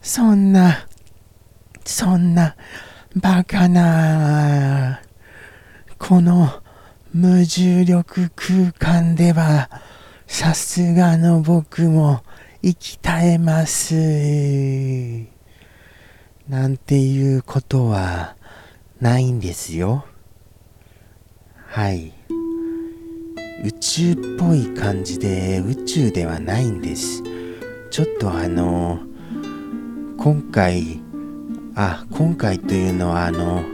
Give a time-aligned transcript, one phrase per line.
[0.00, 0.86] そんな、
[1.84, 2.56] そんな、
[3.14, 5.02] バカな、
[5.98, 6.62] この
[7.12, 9.68] 無重力空間では、
[10.26, 12.22] さすがの僕も
[12.62, 13.94] 生き絶えます。
[16.48, 18.36] なんていうことは
[19.02, 20.06] ないんですよ。
[21.66, 22.14] はい。
[23.64, 27.35] 宇宙っぽい感じで宇宙ではないんです。
[27.96, 28.98] ちょっとあの、
[30.18, 31.00] 今回、
[31.74, 33.64] あ、今回というのはあの、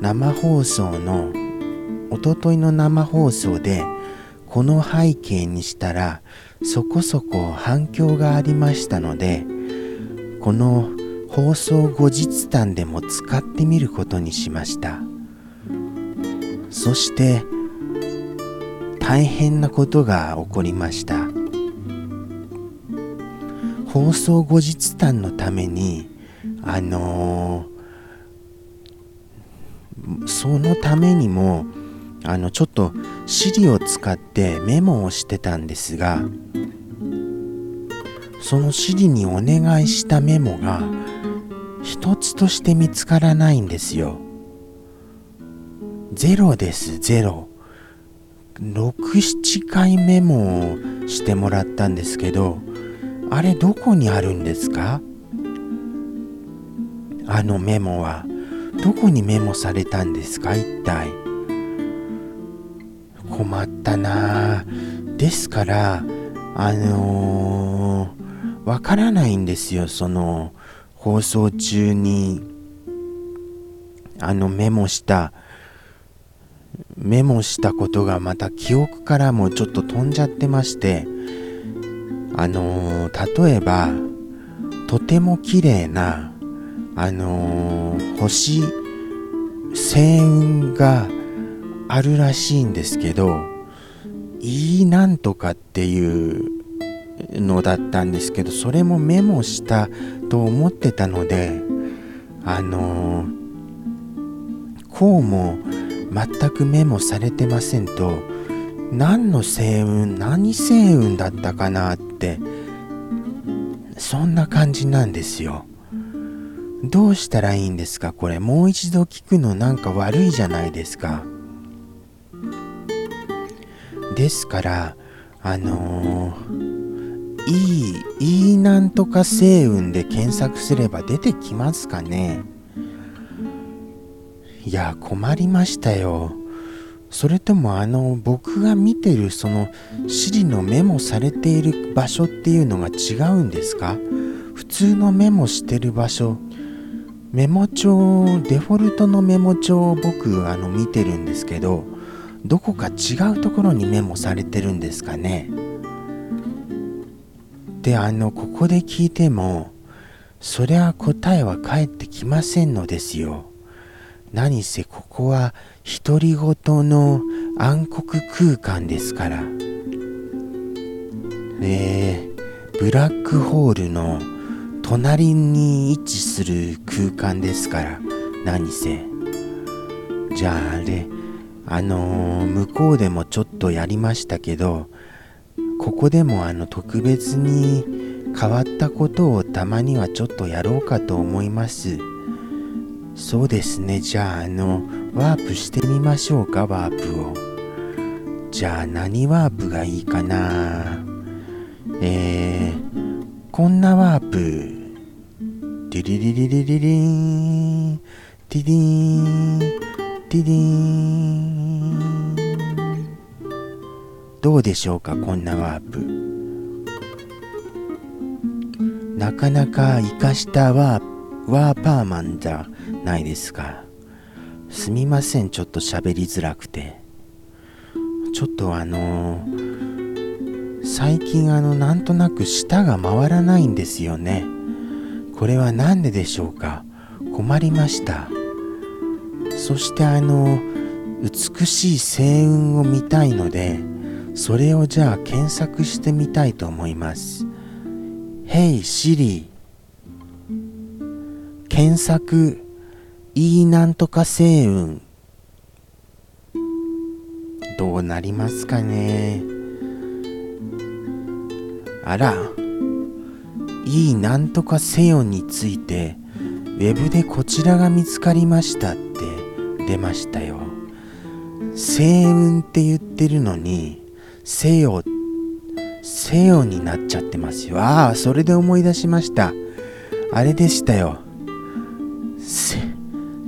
[0.00, 1.30] 生放送の、
[2.10, 3.84] おとといの生放送で、
[4.46, 6.22] この背景にしたら、
[6.62, 9.44] そこそこ反響がありましたので、
[10.40, 10.88] この
[11.28, 15.00] 放送後日談でも使ってみることにしました。
[16.70, 17.42] そして、
[19.00, 21.25] 大変なことが起こりました
[23.96, 26.10] 放送後日談のために
[26.62, 31.64] あのー、そのためにも
[32.22, 32.90] あのちょっと
[33.26, 36.20] Siri を使ってメモをしてたんですが
[38.42, 40.82] その Siri にお願いしたメモが
[41.82, 44.18] 一つとして見つからないんですよ。
[46.12, 47.48] ゼロですゼロ。
[48.60, 52.58] 67回メモをしてもらったんですけど
[53.30, 55.00] あれどこにあるんですか？
[57.26, 58.24] あのメモは。
[58.82, 60.54] どこにメモされたんですか？
[60.54, 61.08] 一体。
[63.30, 64.64] 困ったな。
[65.16, 66.04] ですから
[66.54, 69.88] あのー、わからないんですよ。
[69.88, 70.52] その
[70.94, 72.42] 放送中に。
[74.18, 75.32] あのメモした。
[76.96, 81.06] メモしたことがまた記憶からもちょっと飛んじゃってまして。
[82.36, 83.88] あのー、例えば
[84.88, 86.32] とても綺麗な
[86.94, 88.62] あのー、星
[89.70, 91.06] 星雲が
[91.88, 93.40] あるらしいんですけど
[94.40, 96.50] いいなんとかっていう
[97.32, 99.88] のだったんですけどそれもメモした
[100.28, 101.62] と思ってたので
[102.44, 105.58] あのー、こうも
[106.12, 108.12] 全くメモされてませんと
[108.92, 112.40] 何の星雲何星雲だったかなっって
[113.98, 115.66] そんな感じなんですよ。
[116.82, 118.12] どうしたらいいんですか？
[118.12, 118.38] これ。
[118.38, 121.22] もう一度聞くのなんか悪いじゃないですか。
[124.14, 124.96] ですから
[125.42, 127.90] あのー、い
[128.20, 132.42] いいいなんとか星雲で検索すれば出てきますかね。
[134.64, 136.32] いや困りましたよ。
[137.10, 139.68] それともあの僕が見てるその
[140.06, 143.96] Siri のメモされている場所っていうのが違うんですか？
[144.54, 146.38] 普通のメモしてる場所。
[147.32, 151.84] メモ帳デフォルトのメモ帳を僕あの見てるんですけど
[152.44, 155.50] どこか違うところにメモされてるんですかね？
[157.82, 159.72] であのここで聞いても
[160.40, 163.50] そりゃ答えは返ってきませんのですよ。
[164.32, 165.54] 何せここは
[166.04, 167.20] 独り言の
[167.58, 169.42] 暗黒空間ですから。
[171.62, 174.20] えー、ブラックホールの
[174.82, 178.00] 隣に位置する空間ですから、
[178.44, 179.04] 何せ。
[180.36, 181.06] じゃああれ、
[181.66, 184.88] あのー、向こうでもちょっとやりましたけど、
[185.80, 187.84] ここでもあの特別に
[188.38, 192.15] 変わったことをたまにはちょっとやろうかと思います。
[193.16, 194.00] そうですね。
[194.00, 194.82] じゃあ、あの、
[195.14, 197.32] ワープしてみましょうか、ワープを。
[198.50, 201.02] じゃあ、何ワープがいいかな
[202.02, 204.38] えー、こんなワープ。
[205.88, 207.98] ディリリリリリリン。
[208.50, 209.60] ティディン。
[210.28, 211.96] ティディン。
[214.42, 216.04] どうでしょうか、こんなワープ。
[219.16, 221.16] なかなか活かしたワー。
[221.48, 222.66] ワーパーマンじゃ
[223.06, 223.84] ないですか。
[224.68, 227.00] すみません、ちょっと喋りづらくて。
[228.34, 234.44] ちょっとあのー、最近あの、なんとなく舌が回らないんですよね。
[235.38, 236.84] これは何ででしょうか
[237.32, 238.28] 困りました。
[239.56, 240.58] そしてあの、
[241.22, 243.78] 美しい星雲を見たいので、
[244.34, 247.46] それをじゃあ検索してみたいと思います。
[248.46, 249.46] Hey Siri
[251.68, 252.65] 検索
[253.38, 255.00] いいなんとか星雲。
[257.78, 259.42] どうなりますかね。
[262.02, 262.34] あら
[263.84, 266.16] いいなんとかせよについて
[266.64, 269.20] ウェブでこちらが見つかりましたって
[269.86, 270.56] 出ましたよ。
[271.72, 274.02] 星雲って言ってるのに
[274.44, 275.02] せよ
[276.02, 277.80] せよになっちゃってますよ。
[277.80, 279.52] ああそれで思い出しました。
[280.32, 281.18] あれでしたよ。
[282.38, 282.95] せ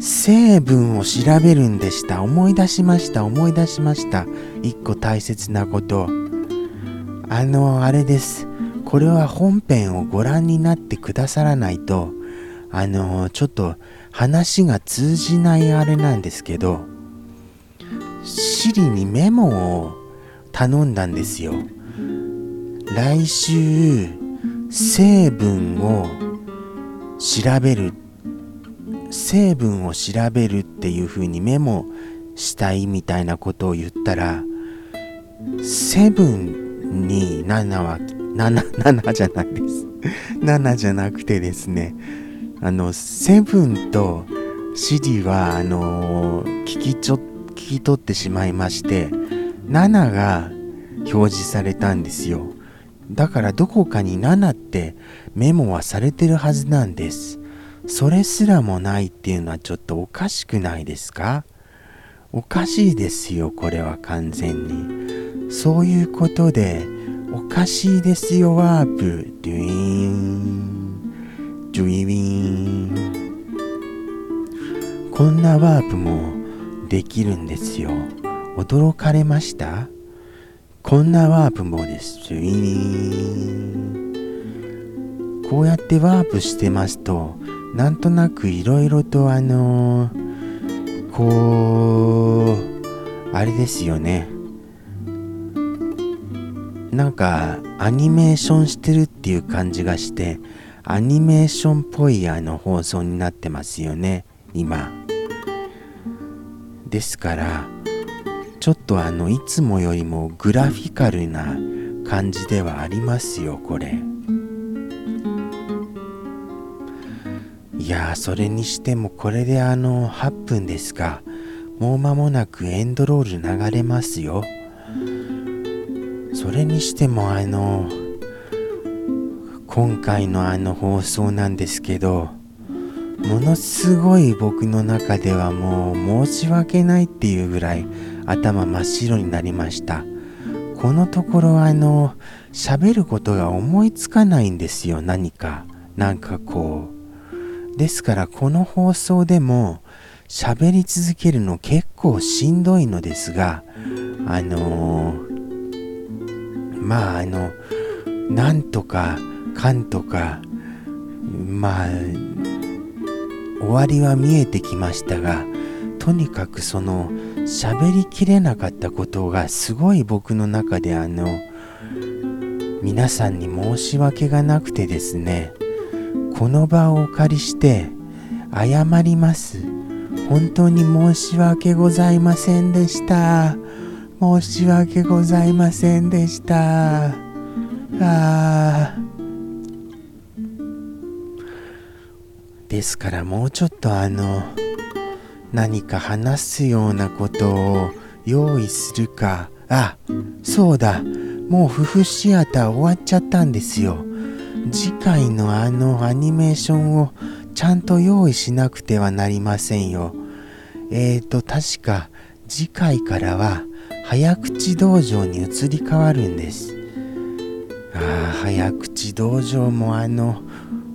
[0.01, 2.23] 成分を調べるんでした。
[2.23, 3.25] 思い出しました。
[3.25, 4.27] 思い出しました。
[4.63, 6.09] 一個大切なこと。
[7.29, 8.49] あのあれです。
[8.89, 12.11] これは本編をご覧になってくださらないと
[12.71, 13.77] あのちょっと
[14.11, 16.87] 話が通じないあれなんですけど
[18.25, 19.93] シリにメモを
[20.53, 21.53] 頼んだんですよ。
[22.87, 24.09] 来週
[24.71, 26.07] 成分を
[27.19, 27.93] 調べる
[29.11, 31.87] 成分を調べるっていう風にメモ
[32.35, 34.43] したいみたいなことを言ったら
[35.63, 39.87] セブンに7は7 7じゃないです。
[40.41, 41.95] 7じゃなくてですね
[42.61, 44.25] あのセブンと
[44.75, 49.09] シリはあの聞きちょ聞き取ってしまいまして
[49.69, 50.51] 7が
[51.13, 52.53] 表示されたんですよ。
[53.11, 54.95] だからどこかに7って
[55.35, 57.38] メモはされてるはずなんです。
[57.89, 61.45] それすらもないっていうのはちょっとおかしくないですか？
[62.31, 65.51] おかしいですよこれは完全に。
[65.51, 66.87] そういうことで
[67.33, 75.13] おかしいですよワープドゥイーンドゥイウィーン。
[75.13, 76.35] こんなワープも
[76.89, 77.91] できるんですよ。
[78.57, 79.89] 驚かれました？
[80.83, 82.55] こんなワープもですドゥイー
[85.45, 85.49] ン。
[85.51, 87.37] こうやってワープしてますと
[87.75, 92.57] なんとなくいろいろとあのー、こ
[93.33, 94.29] うあれですよね
[96.91, 100.41] なんかアニメーションしてるっていう感じがして
[100.83, 104.25] アニメーションっぽいあの放送になってますよね
[104.55, 104.91] 今
[106.89, 107.69] ですから
[108.61, 111.57] ちょっとあのいつもよりもグラフィカルな
[112.09, 114.18] 感じではありますよこれ。
[117.89, 121.23] いやそれにしてもこれであの8分ですか。
[121.79, 124.45] もう間もなくエンドロール流れますよ。
[126.35, 127.89] それにしてもあの
[129.67, 132.29] 今回のあの放送なんですけど
[133.27, 137.87] ものすごい僕の中ではもう申し訳ないっていうぐらい
[138.27, 140.05] 頭真っ白になりました。
[140.77, 142.13] このところあの
[142.53, 145.65] 喋ることが思いつかないんですよ何か。
[145.97, 146.98] なんかこう
[147.79, 149.83] ですからこの放送でも
[150.29, 153.63] 喋り続けるの結構しんどいのですが
[154.27, 157.53] あのー、まああの
[158.29, 159.17] なんとか
[159.55, 160.41] かんとか
[161.23, 161.89] まあ
[163.61, 165.45] 終わりは見えてきましたが
[166.01, 167.11] とにかくその
[167.43, 171.29] 喋りきれなかったことがすごい僕の中であの
[172.83, 175.53] 皆さんに申し訳がなくてですね
[176.39, 177.91] この場をお借りして
[178.55, 179.61] 謝ります。
[180.29, 183.57] 本当に申し訳ございませんでした。
[184.21, 187.07] 申し訳ございませんでした。
[187.07, 187.13] あ
[188.01, 188.95] あ。
[192.69, 194.45] ですからもうちょっとあの、
[195.53, 197.91] 何か話すようなことを
[198.25, 199.51] 用意するか。
[199.69, 199.97] あ、
[200.45, 201.03] そうだ。
[201.49, 204.05] もう夫婦シアター終わっちゃったんですよ。
[204.71, 207.13] 次回のあのアニメーションを
[207.55, 210.15] ちゃんと用意しなくてはなりませんよ。
[210.91, 212.11] えーと、確か
[212.49, 213.63] 次回からは
[214.05, 216.75] 早口道場に移り変わるんです。
[217.95, 220.43] ああ、早口道場もあの、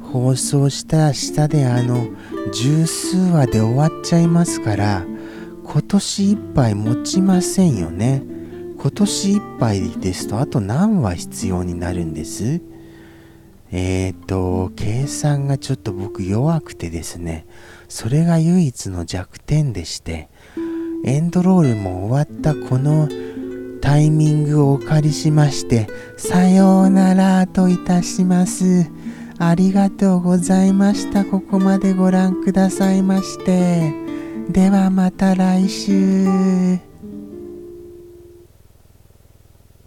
[0.02, 2.08] 放送した下であの、
[2.54, 5.06] 十数話で終わっちゃいますから、
[5.64, 8.24] 今年いっぱい持ちませんよね。
[8.78, 12.62] 今年いっぱいですとあと何話必要になるんです？
[13.76, 17.48] えっ、ー、と、計算がちょっと僕弱くてですね、
[17.90, 20.30] それが唯一の弱点でして、
[21.06, 23.10] エンドロールも終わったこの
[23.82, 25.88] タイミングをお借りしまして、
[26.18, 28.92] さようならといたします。
[29.40, 31.26] ありがとうございました。
[31.26, 33.92] ここまでご覧くださいまして。
[34.50, 36.93] ではまた来週。